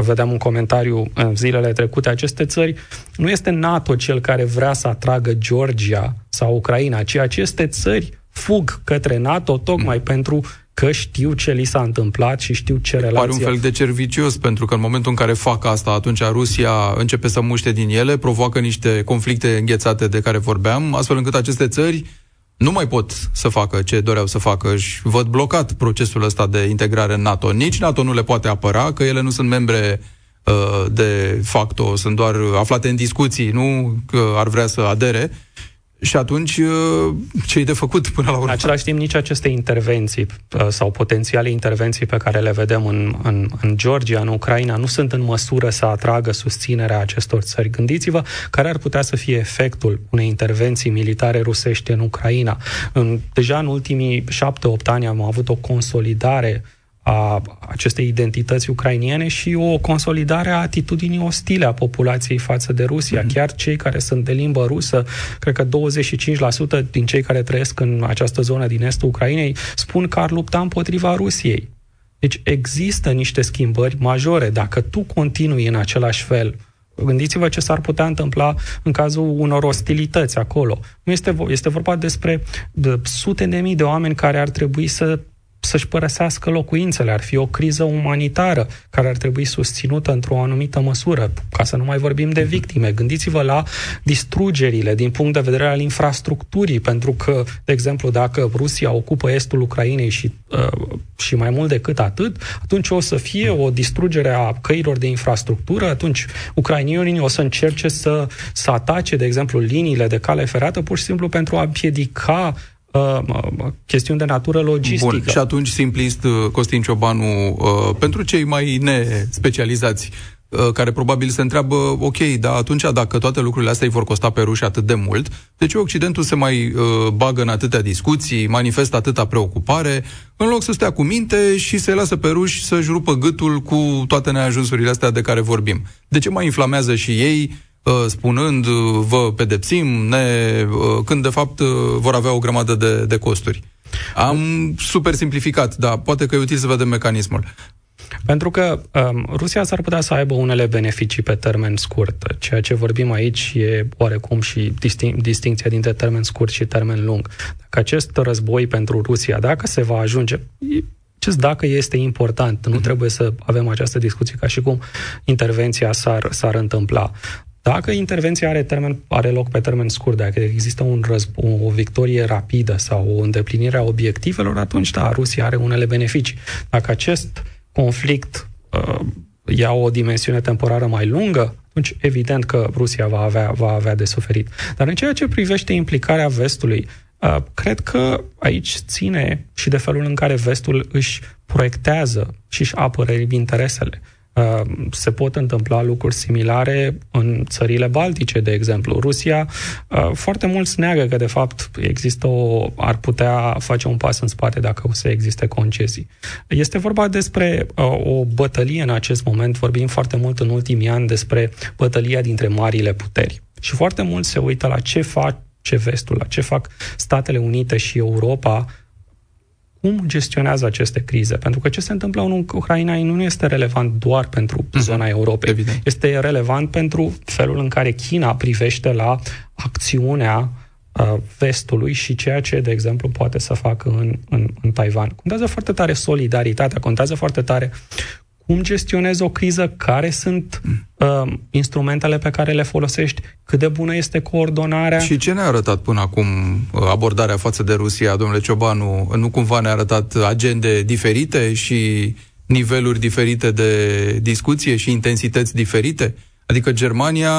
[0.01, 2.75] vedeam un comentariu în zilele trecute, aceste țări,
[3.15, 8.81] nu este NATO cel care vrea să atragă Georgia sau Ucraina, ci aceste țări fug
[8.83, 10.03] către NATO tocmai mm.
[10.03, 10.41] pentru
[10.73, 13.19] că știu ce li s-a întâmplat și știu ce relație...
[13.19, 16.71] Pare un fel de cervicios, pentru că în momentul în care fac asta, atunci Rusia
[16.95, 21.67] începe să muște din ele, provoacă niște conflicte înghețate de care vorbeam, astfel încât aceste
[21.67, 22.05] țări
[22.63, 26.59] nu mai pot să facă ce doreau să facă și văd blocat procesul ăsta de
[26.63, 27.51] integrare în NATO.
[27.51, 30.01] Nici NATO nu le poate apăra, că ele nu sunt membre
[30.43, 35.31] uh, de facto, sunt doar aflate în discuții, nu că ar vrea să adere.
[36.03, 38.45] Și atunci, uh, ce e de făcut până la urmă?
[38.45, 43.15] În același timp, nici aceste intervenții uh, sau potențiale intervenții pe care le vedem în,
[43.23, 47.69] în, în Georgia, în Ucraina, nu sunt în măsură să atragă susținerea acestor țări.
[47.69, 52.57] Gândiți-vă care ar putea să fie efectul unei intervenții militare rusești în Ucraina.
[52.93, 56.63] În, deja în ultimii șapte-opt ani am avut o consolidare
[57.03, 63.23] a acestei identități ucrainiene și o consolidare a atitudinii ostile a populației față de Rusia.
[63.23, 63.33] Mm-hmm.
[63.33, 65.05] Chiar cei care sunt de limbă rusă,
[65.39, 70.19] cred că 25% din cei care trăiesc în această zonă din estul Ucrainei spun că
[70.19, 71.69] ar lupta împotriva Rusiei.
[72.19, 74.49] Deci există niște schimbări majore.
[74.49, 76.55] Dacă tu continui în același fel,
[76.95, 80.79] Gândiți-vă ce s-ar putea întâmpla în cazul unor ostilități acolo.
[81.03, 85.19] Nu este, este vorba despre de sute de mii de oameni care ar trebui să
[85.65, 87.11] să-și părăsească locuințele.
[87.11, 91.83] Ar fi o criză umanitară care ar trebui susținută într-o anumită măsură, ca să nu
[91.83, 92.91] mai vorbim de victime.
[92.91, 93.63] Gândiți-vă la
[94.03, 99.61] distrugerile din punct de vedere al infrastructurii, pentru că, de exemplu, dacă Rusia ocupă estul
[99.61, 104.53] Ucrainei și, uh, și mai mult decât atât, atunci o să fie o distrugere a
[104.61, 110.17] căilor de infrastructură, atunci ucrainienii o să încerce să, să atace, de exemplu, liniile de
[110.17, 112.53] cale ferată pur și simplu pentru a împiedica
[112.93, 115.15] uh, chestiuni de natură logistică.
[115.15, 120.09] Bun, și atunci, simplist, uh, Costin Ciobanu, uh, pentru cei mai nespecializați,
[120.49, 124.29] uh, care probabil se întreabă, ok, dar atunci dacă toate lucrurile astea îi vor costa
[124.29, 125.27] pe ruși atât de mult,
[125.57, 130.03] de ce Occidentul se mai uh, bagă în atâtea discuții, manifestă atâta preocupare,
[130.37, 134.03] în loc să stea cu minte și să-i lasă pe ruși să-și rupă gâtul cu
[134.07, 135.81] toate neajunsurile astea de care vorbim?
[136.07, 137.69] De ce mai inflamează și ei Uh,
[138.07, 138.73] spunând uh,
[139.07, 140.25] vă pedepsim, ne,
[140.69, 141.59] uh, când de fapt
[141.97, 143.63] vor avea o grămadă de, de costuri.
[144.15, 144.37] Am
[144.77, 147.43] super simplificat, dar poate că e util să vedem mecanismul.
[148.25, 152.25] Pentru că um, Rusia s-ar putea să aibă unele beneficii pe termen scurt.
[152.39, 157.29] Ceea ce vorbim aici e oarecum și distin- distinția dintre termen scurt și termen lung.
[157.57, 160.39] Dacă acest război pentru Rusia, dacă se va ajunge,
[161.19, 162.81] acest dacă este important, nu mm-hmm.
[162.81, 164.81] trebuie să avem această discuție ca și cum
[165.23, 167.11] intervenția s-ar, s-ar întâmpla.
[167.63, 172.23] Dacă intervenția are, termen, are loc pe termen scurt, dacă există un războ- o victorie
[172.23, 176.37] rapidă sau o îndeplinire a obiectivelor, atunci, da, Rusia are unele beneficii.
[176.69, 178.99] Dacă acest conflict uh,
[179.45, 184.05] ia o dimensiune temporară mai lungă, atunci evident că Rusia va avea, va avea de
[184.05, 184.49] suferit.
[184.75, 186.87] Dar în ceea ce privește implicarea vestului,
[187.19, 192.75] uh, cred că aici ține și de felul în care vestul își proiectează și își
[192.75, 194.01] apără interesele.
[194.01, 194.12] Uh,
[194.91, 198.99] se pot întâmpla lucruri similare în țările baltice, de exemplu.
[198.99, 199.47] Rusia
[199.87, 204.27] uh, foarte mulți neagă că, de fapt, există o, ar putea face un pas în
[204.27, 206.07] spate dacă o să existe concesii.
[206.47, 211.07] Este vorba despre uh, o bătălie în acest moment, vorbim foarte mult în ultimii ani
[211.07, 213.41] despre bătălia dintre marile puteri.
[213.61, 217.77] Și foarte mult se uită la ce fac ce vestul, la ce fac Statele Unite
[217.77, 218.65] și Europa
[219.83, 221.35] cum gestionează aceste crize.
[221.37, 224.79] Pentru că ce se întâmplă în Ucraina nu este relevant doar pentru uh-huh.
[224.79, 225.49] zona Europei.
[225.49, 225.81] Evident.
[225.83, 229.15] Este relevant pentru felul în care China privește la
[229.53, 230.49] acțiunea
[230.91, 235.09] uh, vestului și ceea ce, de exemplu, poate să facă în, în, în Taiwan.
[235.09, 237.71] Contează foarte tare solidaritatea, contează foarte tare
[238.45, 240.61] cum gestionezi o criză, care sunt
[240.95, 244.99] uh, instrumentele pe care le folosești, cât de bună este coordonarea.
[244.99, 246.25] Și ce ne-a arătat până acum
[246.71, 249.11] uh, abordarea față de Rusia, domnule Ciobanu?
[249.15, 252.13] Nu cumva ne-a arătat agende diferite și
[252.45, 256.15] niveluri diferite de discuție și intensități diferite?
[256.45, 257.33] Adică Germania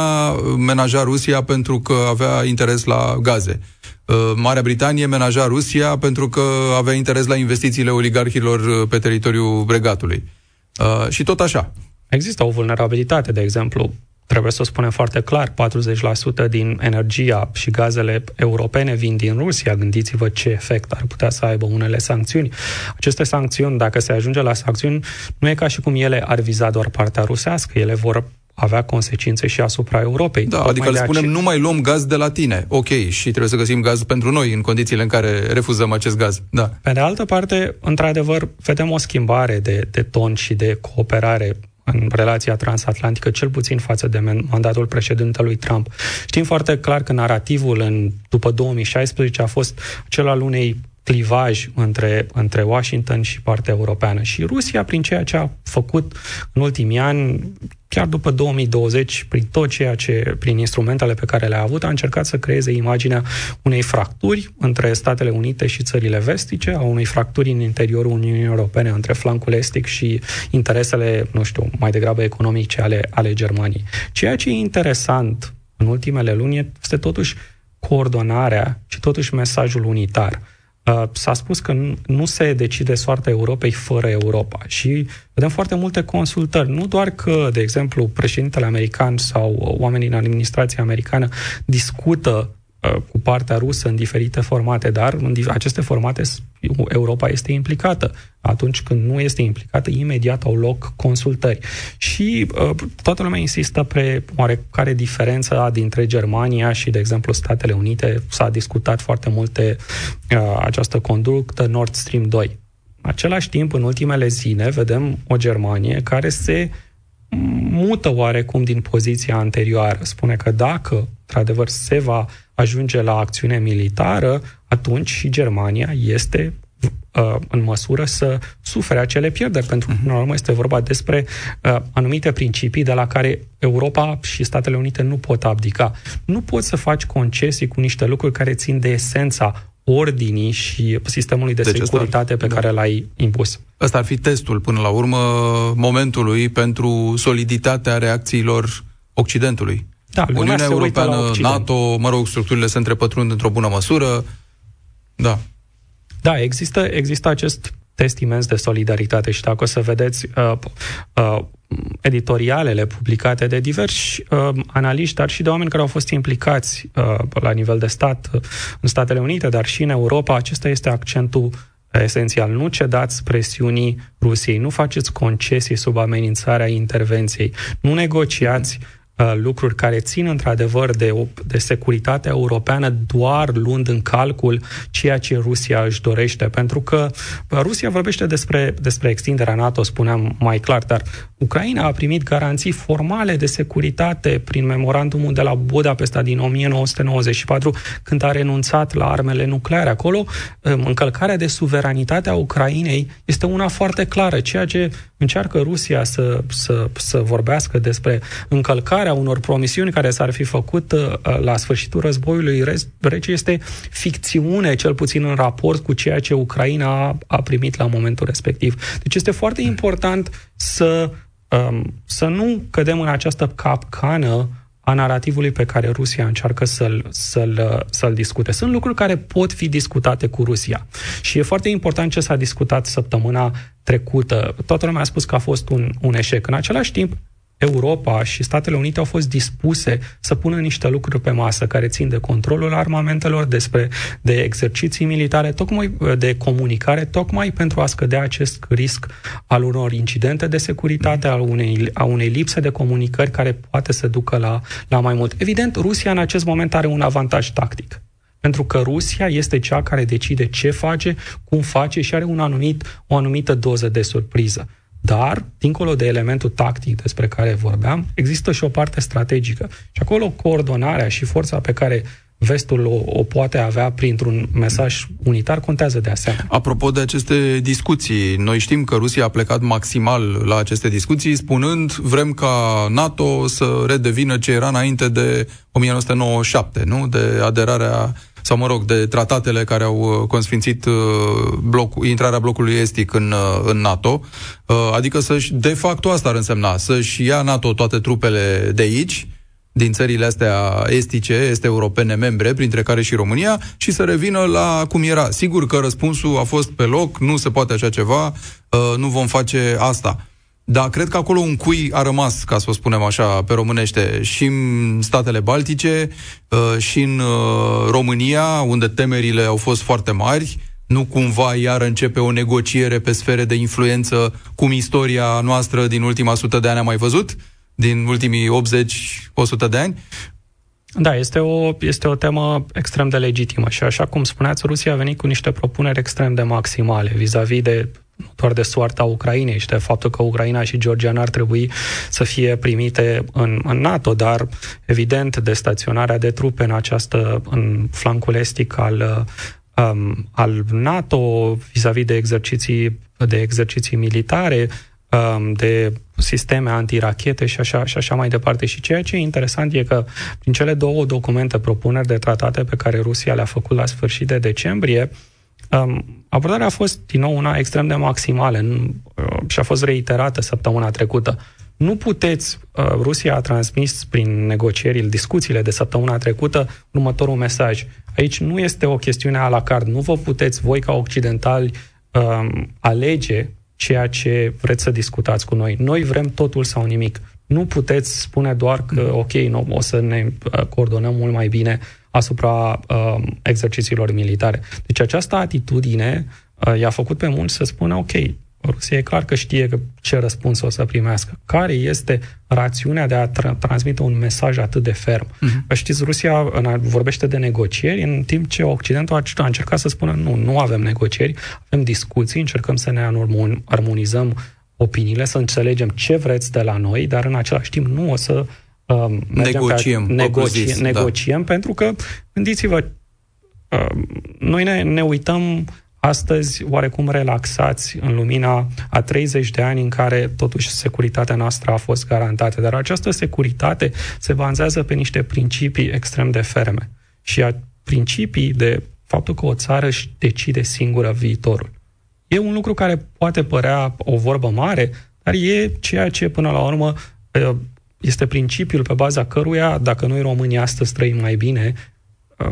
[0.59, 3.61] menaja Rusia pentru că avea interes la gaze.
[4.05, 6.43] Uh, Marea Britanie menaja Rusia pentru că
[6.79, 10.23] avea interes la investițiile oligarhilor uh, pe teritoriul bregatului.
[10.81, 11.73] Uh, și tot așa.
[12.09, 13.93] Există o vulnerabilitate, de exemplu,
[14.27, 15.55] trebuie să o spunem foarte clar,
[16.47, 19.75] 40% din energia și gazele europene vin din Rusia.
[19.75, 22.53] Gândiți-vă ce efect ar putea să aibă unele sancțiuni.
[22.97, 25.05] Aceste sancțiuni, dacă se ajunge la sancțiuni,
[25.39, 29.47] nu e ca și cum ele ar viza doar partea rusească, ele vor avea consecințe
[29.47, 30.47] și asupra Europei.
[30.47, 32.65] Da, adică le spunem, nu mai luăm gaz de la tine.
[32.69, 36.43] Ok, și trebuie să găsim gaz pentru noi în condițiile în care refuzăm acest gaz.
[36.51, 36.71] Da.
[36.83, 42.09] Pe de altă parte, într-adevăr, vedem o schimbare de, de ton și de cooperare în
[42.15, 44.19] relația transatlantică, cel puțin față de
[44.51, 45.87] mandatul președintelui Trump.
[46.27, 52.27] Știm foarte clar că narativul în, după 2016 a fost cel al unei clivaj între,
[52.33, 54.23] între Washington și partea europeană.
[54.23, 56.17] Și Rusia, prin ceea ce a făcut
[56.53, 57.53] în ultimii ani,
[57.95, 62.27] chiar după 2020, prin tot ceea ce, prin instrumentele pe care le-a avut, a încercat
[62.27, 63.23] să creeze imaginea
[63.63, 68.89] unei fracturi între Statele Unite și țările vestice, a unei fracturi în interiorul Uniunii Europene
[68.89, 73.85] între flancul estic și interesele, nu știu, mai degrabă economice ale, ale Germaniei.
[74.13, 77.35] Ceea ce e interesant în ultimele luni este totuși
[77.79, 80.41] coordonarea și totuși mesajul unitar.
[80.93, 81.73] Uh, s-a spus că
[82.07, 86.71] nu se decide soarta Europei fără Europa și vedem foarte multe consultări.
[86.71, 91.29] Nu doar că, de exemplu, președintele american sau oamenii în administrația americană
[91.65, 92.64] discută Uh,
[93.11, 96.23] cu partea rusă în diferite formate, dar în aceste formate
[96.89, 98.13] Europa este implicată.
[98.41, 101.59] Atunci când nu este implicată, imediat au loc consultări.
[101.97, 102.71] Și uh,
[103.03, 108.23] toată lumea insistă pe oarecare diferență dintre Germania și, de exemplu, Statele Unite.
[108.29, 109.77] S-a discutat foarte multe
[110.31, 112.59] uh, această conductă Nord Stream 2.
[113.03, 116.71] În același timp, în ultimele zile, vedem o Germanie care se
[117.71, 119.99] mută oarecum din poziția anterioară.
[120.03, 126.53] Spune că dacă, într-adevăr, se va ajunge la acțiune militară, atunci și Germania este
[127.13, 131.27] uh, în măsură să sufere acele pierderi, pentru că, până la urmă, este vorba despre
[131.63, 135.93] uh, anumite principii de la care Europa și Statele Unite nu pot abdica.
[136.25, 141.55] Nu poți să faci concesii cu niște lucruri care țin de esența ordinii și sistemului
[141.55, 142.55] de deci securitate pe da.
[142.55, 143.61] care l-ai impus.
[143.81, 145.19] Ăsta ar fi testul, până la urmă,
[145.77, 149.87] momentului pentru soliditatea reacțiilor Occidentului.
[150.15, 154.25] Da, Uniunea Europeană, NATO, mă rog, structurile se întrepătrund într-o bună măsură.
[155.15, 155.39] Da.
[156.21, 160.53] Da, există, există acest test imens de solidaritate și dacă o să vedeți uh,
[161.13, 161.45] uh,
[162.01, 167.19] editorialele publicate de diversi uh, analiști, dar și de oameni care au fost implicați uh,
[167.31, 168.41] la nivel de stat uh,
[168.81, 171.51] în Statele Unite, dar și în Europa, acesta este accentul
[171.91, 172.51] esențial.
[172.51, 178.87] Nu cedați presiunii Rusiei, nu faceți concesii sub amenințarea intervenției, nu negociați Uh,
[179.35, 185.83] lucruri care țin într-adevăr de, de securitatea europeană, doar luând în calcul ceea ce Rusia
[185.83, 186.45] își dorește.
[186.45, 187.11] Pentru că
[187.51, 191.03] uh, Rusia vorbește despre, despre extinderea NATO, spuneam mai clar, dar
[191.39, 198.23] Ucraina a primit garanții formale de securitate prin memorandumul de la Budapesta din 1994, când
[198.23, 199.91] a renunțat la armele nucleare.
[199.91, 200.19] Acolo,
[200.61, 204.91] um, încălcarea de suveranitate a Ucrainei este una foarte clară, ceea ce
[205.25, 211.13] încearcă Rusia să, să, să vorbească despre încălcarea unor promisiuni care s-ar fi făcut uh,
[211.41, 212.65] la sfârșitul războiului
[213.01, 213.61] rece este
[213.91, 218.99] ficțiune, cel puțin în raport cu ceea ce Ucraina a, a primit la momentul respectiv.
[219.03, 221.11] Deci este foarte important să,
[221.49, 224.49] um, să nu cădem în această capcană
[224.85, 228.53] a narativului pe care Rusia încearcă să-l, să-l, să-l discute.
[228.53, 230.87] Sunt lucruri care pot fi discutate cu Rusia.
[231.23, 234.55] Și e foarte important ce s-a discutat săptămâna trecută.
[234.67, 236.47] Toată lumea a spus că a fost un, un eșec.
[236.47, 237.17] În același timp,
[237.59, 242.09] Europa și Statele Unite au fost dispuse să pună niște lucruri pe masă care țin
[242.09, 243.89] de controlul armamentelor, despre
[244.21, 249.07] de exerciții militare, tocmai de comunicare, tocmai pentru a scădea acest risc
[249.47, 254.09] al unor incidente de securitate, al unei, a unei lipse de comunicări care poate să
[254.09, 255.35] ducă la, la mai mult.
[255.39, 258.01] Evident, Rusia în acest moment are un avantaj tactic.
[258.41, 263.03] Pentru că Rusia este cea care decide ce face, cum face și are un anumit,
[263.07, 264.69] o anumită doză de surpriză.
[265.07, 269.69] Dar, dincolo de elementul tactic despre care vorbeam, există și o parte strategică.
[269.71, 272.03] Și acolo coordonarea și forța pe care
[272.39, 276.47] vestul o, o poate avea printr-un mesaj unitar, contează de asemenea.
[276.49, 281.93] Apropo de aceste discuții, noi știm că Rusia a plecat maximal la aceste discuții, spunând
[281.93, 287.07] vrem ca NATO să redevină ce era înainte de 1997, nu?
[287.07, 288.15] De aderarea
[288.47, 290.93] sau mă rog, de tratatele care au uh, consfințit uh,
[291.63, 294.21] bloc, intrarea blocului estic în, uh, în NATO,
[294.95, 299.29] adică să-și, de facto asta ar însemna, să-și ia NATO toate trupele de aici,
[299.73, 304.85] din țările astea estice, este europene membre, printre care și România, și să revină la
[304.89, 305.31] cum era.
[305.31, 308.33] Sigur că răspunsul a fost pe loc, nu se poate așa ceva,
[308.97, 310.27] nu vom face asta.
[310.67, 314.23] Da, cred că acolo un cui a rămas, ca să o spunem așa, pe românește,
[314.23, 316.09] și în statele Baltice,
[316.49, 322.21] uh, și în uh, România, unde temerile au fost foarte mari, nu cumva iar începe
[322.21, 326.83] o negociere pe sfere de influență, cum istoria noastră din ultima sută de ani a
[326.83, 327.37] mai văzut,
[327.75, 328.49] din ultimii
[329.67, 329.95] 80-100 de ani.
[330.95, 334.97] Da, este o, este o temă extrem de legitimă și așa cum spuneați, Rusia a
[334.97, 338.04] venit cu niște propuneri extrem de maximale vis-a-vis de nu
[338.35, 341.71] doar de soarta Ucrainei și de faptul că Ucraina și Georgia n-ar trebui
[342.11, 344.49] să fie primite în, în NATO, dar
[344.85, 349.27] evident de staționarea de trupe în această, în flancul estic al,
[349.77, 354.69] um, al NATO vis-a-vis de exerciții, de exerciții militare,
[355.11, 358.67] um, de sisteme antirachete și așa, și așa mai departe.
[358.67, 360.05] Și ceea ce e interesant e că
[360.39, 364.39] prin cele două documente, propuneri de tratate pe care Rusia le-a făcut la sfârșit de
[364.39, 365.34] decembrie, um,
[366.29, 370.91] Abordarea a fost, din nou, una extrem de maximală uh, și a fost reiterată săptămâna
[370.91, 371.39] trecută.
[371.77, 377.87] Nu puteți, uh, Rusia a transmis prin negocierile, discuțiile de săptămâna trecută, următorul mesaj.
[378.17, 379.87] Aici nu este o chestiune a la card.
[379.87, 381.71] Nu vă puteți, voi ca occidentali,
[382.11, 385.77] um, alege ceea ce vreți să discutați cu noi.
[385.79, 387.21] Noi vrem totul sau nimic.
[387.47, 391.79] Nu puteți spune doar că, ok, nu, o să ne uh, coordonăm mult mai bine
[392.11, 394.61] asupra uh, exercițiilor militare.
[394.87, 396.27] Deci această atitudine
[396.67, 398.13] uh, i-a făcut pe mulți să spună, ok,
[398.65, 401.39] Rusia e clar că știe că ce răspuns o să primească.
[401.45, 405.27] Care este rațiunea de a tra- transmite un mesaj atât de ferm?
[405.27, 405.75] Uh-huh.
[405.75, 410.13] Știți, Rusia în, vorbește de negocieri, în timp ce Occidentul a, a încercat să spună
[410.13, 411.35] nu, nu avem negocieri,
[411.67, 413.11] avem discuții, încercăm să ne
[413.65, 414.37] armonizăm
[414.85, 418.47] opiniile, să înțelegem ce vreți de la noi, dar în același timp nu o să
[418.87, 420.83] uh, negociem, pe, negoci, zis, da.
[420.83, 421.53] negociem da.
[421.53, 421.91] pentru că,
[422.33, 422.85] gândiți-vă,
[423.69, 424.03] uh,
[424.39, 425.67] noi ne, ne uităm
[426.01, 431.77] astăzi oarecum relaxați în lumina a 30 de ani în care totuși securitatea noastră a
[431.77, 432.61] fost garantată.
[432.61, 436.91] Dar această securitate se bazează pe niște principii extrem de ferme
[437.23, 441.71] și a principii de faptul că o țară își decide singură viitorul.
[442.29, 444.91] E un lucru care poate părea o vorbă mare,
[445.23, 446.95] dar e ceea ce până la urmă
[447.33, 447.57] uh,
[448.01, 451.75] este principiul pe baza căruia, dacă noi românii astăzi trăim mai bine,
[452.39, 452.51] uh,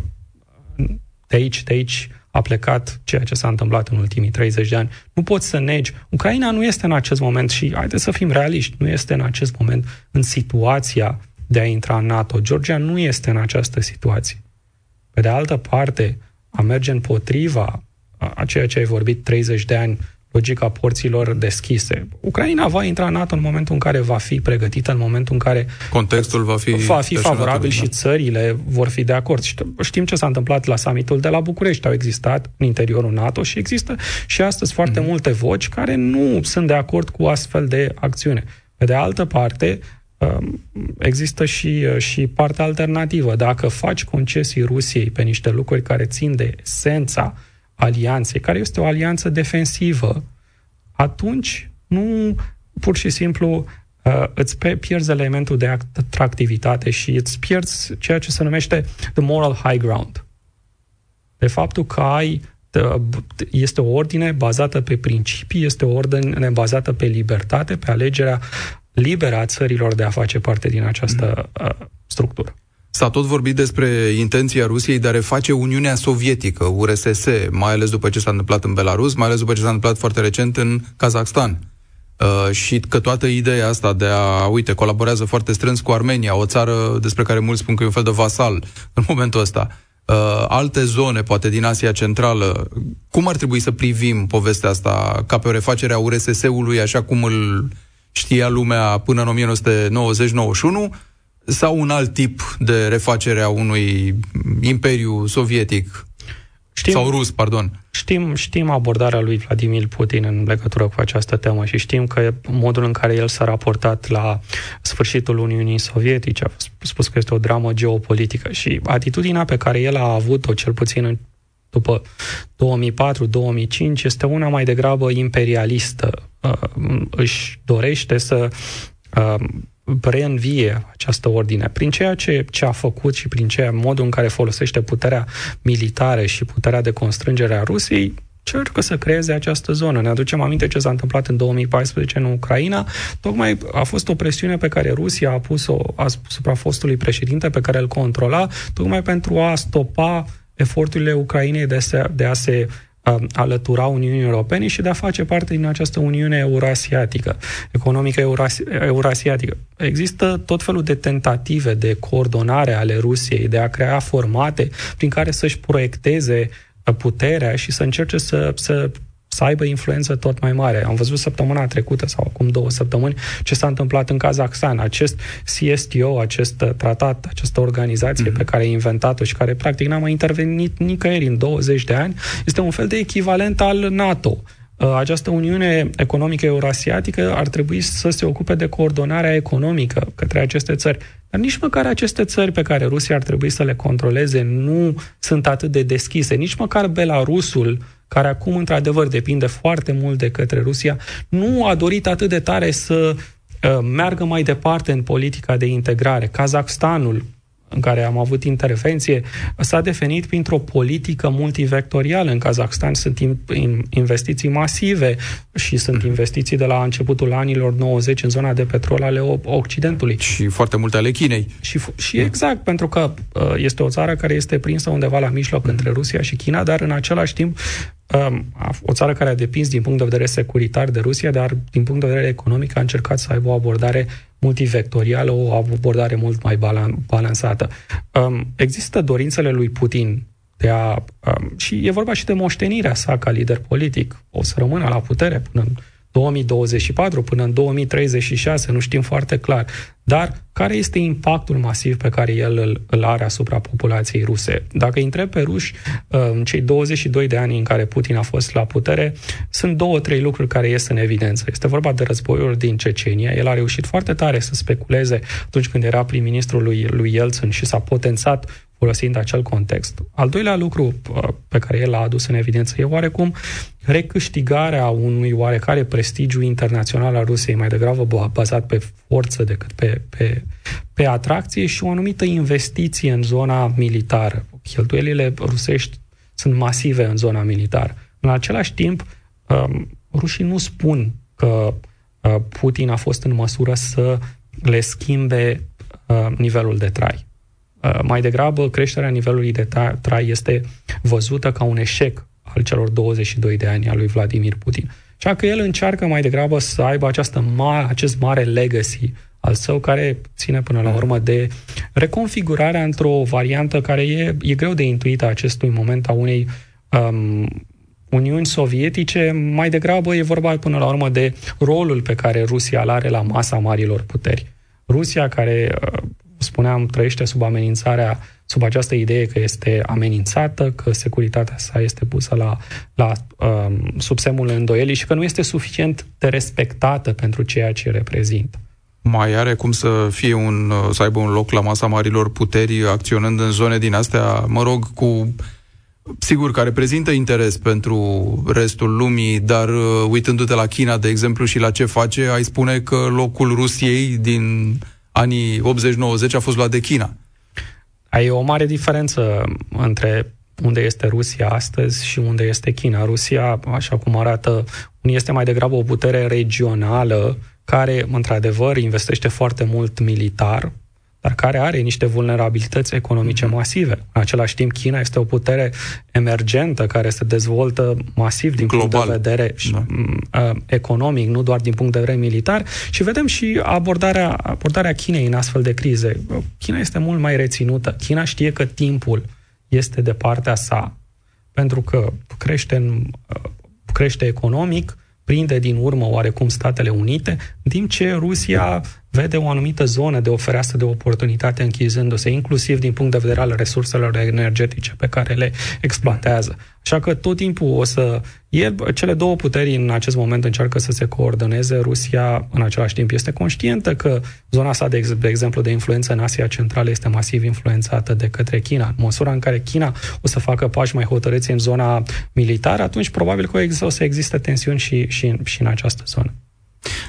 [1.26, 4.90] de aici, de aici a plecat ceea ce s-a întâmplat în ultimii 30 de ani.
[5.12, 5.92] Nu poți să negi.
[6.08, 9.58] Ucraina nu este în acest moment și, haideți să fim realiști, nu este în acest
[9.58, 12.40] moment în situația de a intra în NATO.
[12.40, 14.42] Georgia nu este în această situație.
[15.10, 16.18] Pe de altă parte,
[16.50, 17.82] a merge împotriva
[18.34, 19.98] a ceea ce ai vorbit 30 de ani
[20.32, 22.08] logica porților deschise.
[22.20, 25.38] Ucraina va intra în NATO în momentul în care va fi pregătită, în momentul în
[25.38, 27.74] care contextul va fi, va fi favorabil da.
[27.74, 29.42] și țările vor fi de acord.
[29.80, 31.86] Știm ce s-a întâmplat la summitul de la București.
[31.86, 35.06] Au existat în interiorul NATO și există și astăzi foarte mm.
[35.06, 38.44] multe voci care nu sunt de acord cu astfel de acțiune.
[38.76, 39.78] Pe de altă parte,
[40.18, 40.64] um,
[40.98, 43.36] există și, și partea alternativă.
[43.36, 47.34] Dacă faci concesii Rusiei pe niște lucruri care țin de esența
[47.82, 50.24] alianței, care este o alianță defensivă,
[50.92, 52.36] atunci nu
[52.80, 53.66] pur și simplu
[54.02, 59.52] uh, îți pierzi elementul de atractivitate și îți pierzi ceea ce se numește the moral
[59.52, 60.24] high ground.
[61.38, 62.40] De faptul că ai
[63.50, 68.40] este o ordine bazată pe principii, este o ordine bazată pe libertate, pe alegerea
[68.92, 72.54] liberă a țărilor de a face parte din această uh, structură.
[72.94, 78.08] S-a tot vorbit despre intenția Rusiei de a reface Uniunea Sovietică, URSS, mai ales după
[78.08, 81.58] ce s-a întâmplat în Belarus, mai ales după ce s-a întâmplat foarte recent în Kazakhstan.
[82.18, 86.46] Uh, și că toată ideea asta de a, uite, colaborează foarte strâns cu Armenia, o
[86.46, 89.68] țară despre care mulți spun că e un fel de vasal în momentul ăsta.
[90.04, 92.68] Uh, alte zone, poate din Asia Centrală.
[93.10, 97.24] Cum ar trebui să privim povestea asta ca pe o refacere a URSS-ului așa cum
[97.24, 97.68] îl
[98.10, 99.58] știa lumea până în
[100.92, 101.11] 1990-91
[101.44, 104.14] sau un alt tip de refacere a unui
[104.60, 106.06] imperiu sovietic
[106.72, 107.84] Știm, sau rus, pardon?
[107.90, 112.84] Știm, știm abordarea lui Vladimir Putin în legătură cu această temă și știm că modul
[112.84, 114.40] în care el s-a raportat la
[114.80, 119.96] sfârșitul Uniunii Sovietice a spus că este o dramă geopolitică și atitudinea pe care el
[119.96, 121.18] a avut-o, cel puțin în
[121.70, 122.02] după
[122.56, 126.30] 2004-2005 este una mai degrabă imperialistă.
[126.40, 128.48] Uh, își dorește să
[129.16, 129.44] uh,
[130.00, 134.28] reînvie această ordine prin ceea ce, ce a făcut și prin ceea modul în care
[134.28, 135.26] folosește puterea
[135.62, 140.00] militară și puterea de constrângere a Rusiei, cercă să creeze această zonă.
[140.00, 142.86] Ne aducem aminte ce s-a întâmplat în 2014 în Ucraina.
[143.20, 147.78] Tocmai a fost o presiune pe care Rusia a pus-o asupra fostului președinte pe care
[147.78, 152.68] îl controla, tocmai pentru a stopa eforturile Ucrainei de, se, de a se
[153.32, 157.36] alătura Uniunii Europene și de a face parte din această Uniune Eurasiatică,
[157.70, 159.56] economică eurasi- eurasiatică.
[159.76, 165.30] Există tot felul de tentative de coordonare ale Rusiei, de a crea formate prin care
[165.30, 166.50] să-și proiecteze
[166.98, 168.90] puterea și să încerce să, să
[169.32, 170.84] să aibă influență tot mai mare.
[170.84, 174.78] Am văzut săptămâna trecută sau acum două săptămâni ce s-a întâmplat în Kazakhstan.
[174.78, 178.36] Acest CSTO, acest tratat, această organizație mm-hmm.
[178.36, 182.14] pe care a inventat-o și care practic n-a mai intervenit nicăieri în 20 de ani,
[182.46, 184.42] este un fel de echivalent al NATO.
[184.76, 190.74] Uh, această Uniune Economică Eurasiatică ar trebui să se ocupe de coordonarea economică către aceste
[190.74, 190.98] țări.
[191.30, 195.46] Dar nici măcar aceste țări pe care Rusia ar trebui să le controleze nu sunt
[195.46, 196.34] atât de deschise.
[196.34, 197.78] Nici măcar Belarusul,
[198.12, 200.98] care acum într-adevăr depinde foarte mult de către Rusia,
[201.28, 206.26] nu a dorit atât de tare să uh, meargă mai departe în politica de integrare.
[206.26, 207.24] Kazakhstanul,
[207.68, 209.22] în care am avut intervenție,
[209.58, 212.30] s-a definit printr-o politică multivectorială.
[212.30, 213.18] În Kazakhstan sunt
[213.90, 215.16] investiții masive
[215.54, 216.06] și sunt mhm.
[216.06, 220.16] investiții de la începutul anilor 90 în zona de petrol ale Occidentului.
[220.18, 221.46] Și foarte multe ale Chinei.
[221.60, 225.66] Și, și exact, pentru că uh, este o țară care este prinsă undeva la mijloc
[225.66, 227.62] între Rusia și China, dar în același timp um,
[228.82, 232.00] o țară care a depins din punct de vedere securitar de Rusia, dar din punct
[232.00, 234.06] de vedere economic a încercat să aibă o abordare
[234.38, 236.58] multivectorială, o abordare mult mai
[237.06, 237.68] balansată.
[238.10, 240.22] Um, există dorințele lui Putin
[240.56, 240.94] de a...
[240.94, 244.22] Um, și e vorba și de moștenirea sa ca lider politic.
[244.30, 245.74] O să rămână la putere până în
[246.12, 249.66] 2024 până în 2036, nu știm foarte clar.
[250.04, 254.66] Dar care este impactul masiv pe care el îl, îl are asupra populației ruse?
[254.72, 255.74] Dacă îi întreb pe ruși,
[256.08, 259.14] uh, în cei 22 de ani în care Putin a fost la putere,
[259.50, 261.44] sunt două, trei lucruri care ies în evidență.
[261.50, 263.32] Este vorba de războiul din Cecenia.
[263.32, 267.66] El a reușit foarte tare să speculeze atunci când era prim-ministrul lui, lui Yeltsin și
[267.66, 270.02] s-a potențat folosind acel context.
[270.10, 273.34] Al doilea lucru uh, pe care el l-a adus în evidență e oarecum
[273.80, 280.42] recâștigarea unui oarecare prestigiu internațional al Rusiei, mai degrabă bazat pe forță decât pe, pe,
[280.94, 284.46] pe atracție și o anumită investiție în zona militară.
[284.62, 285.98] Cheltuielile rusești
[286.34, 287.94] sunt masive în zona militară.
[288.20, 289.04] În același timp,
[289.48, 291.74] um, rușii nu spun că
[292.20, 294.18] uh, Putin a fost în măsură să
[294.62, 295.68] le schimbe
[296.06, 297.30] uh, nivelul de trai.
[297.82, 299.68] Uh, mai degrabă, creșterea nivelului de
[300.00, 300.60] trai este
[301.02, 304.90] văzută ca un eșec al celor 22 de ani al lui Vladimir Putin.
[305.16, 309.78] Așa că el încearcă mai degrabă să aibă această ma- acest mare legacy al său,
[309.78, 311.48] care ține până la urmă de
[311.92, 316.48] reconfigurarea într-o variantă care e, e greu de intuită acestui moment a unei
[316.88, 317.48] um,
[318.10, 322.88] Uniuni Sovietice, mai degrabă e vorba până la urmă de rolul pe care Rusia îl
[322.88, 324.52] are la masa marilor puteri.
[324.88, 326.02] Rusia, care uh,
[326.42, 332.34] spuneam, trăiește sub amenințarea, sub această idee că este amenințată, că securitatea sa este pusă
[332.34, 332.56] la,
[332.94, 337.90] la um, sub semnul îndoielii și că nu este suficient de respectată pentru ceea ce
[337.90, 338.58] reprezintă.
[339.02, 343.40] Mai are cum să fie un, să aibă un loc la masa marilor puteri acționând
[343.40, 345.34] în zone din astea, mă rog, cu
[346.18, 351.58] Sigur că reprezintă interes pentru restul lumii, dar uh, uitându-te la China, de exemplu, și
[351.58, 354.76] la ce face, ai spune că locul Rusiei din
[355.12, 355.62] anii 80-90
[356.32, 357.14] a fost luat de China.
[358.08, 363.04] Ai o mare diferență între unde este Rusia astăzi și unde este China.
[363.04, 364.64] Rusia, așa cum arată,
[365.00, 370.72] este mai degrabă o putere regională care, într-adevăr, investește foarte mult militar,
[371.22, 373.54] dar care are niște vulnerabilități economice mhm.
[373.54, 373.92] masive.
[373.92, 375.72] În același timp, China este o putere
[376.10, 378.88] emergentă care se dezvoltă masiv din Global.
[378.88, 379.84] punct de vedere da.
[380.40, 385.26] Uh, economic, nu doar din punct de vedere militar, și vedem și abordarea, abordarea Chinei
[385.26, 386.20] în astfel de crize.
[386.58, 387.92] China este mult mai reținută.
[387.92, 389.24] China știe că timpul
[389.68, 390.96] este de partea sa,
[391.52, 393.50] pentru că crește, în, uh,
[393.92, 397.30] crește economic, prinde din urmă oarecum Statele Unite,
[397.62, 398.82] în timp ce Rusia
[399.12, 403.40] vede o anumită zonă de o fereastră de oportunitate închizându-se, inclusiv din punct de vedere
[403.40, 406.56] al resurselor energetice pe care le exploatează.
[406.84, 408.20] Așa că tot timpul o să...
[408.48, 411.76] El, cele două puteri în acest moment încearcă să se coordoneze.
[411.76, 416.18] Rusia, în același timp, este conștientă că zona asta, de, de exemplu, de influență în
[416.18, 418.86] Asia Centrală este masiv influențată de către China.
[418.86, 422.02] În măsura în care China o să facă pași mai hotărâți în zona
[422.32, 426.34] militară, atunci probabil că o să existe tensiuni și, și, și în această zonă.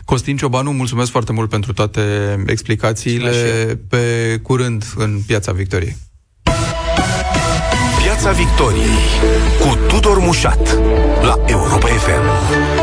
[0.06, 2.02] Costin Ciobanu, mulțumesc foarte mult pentru toate
[2.46, 3.32] explicațiile.
[3.90, 5.98] Pe curând în Piața Victoriei.
[8.04, 8.98] Piața Victoriei
[9.60, 10.78] cu Tudor Mușat
[11.22, 12.83] la Europa FM.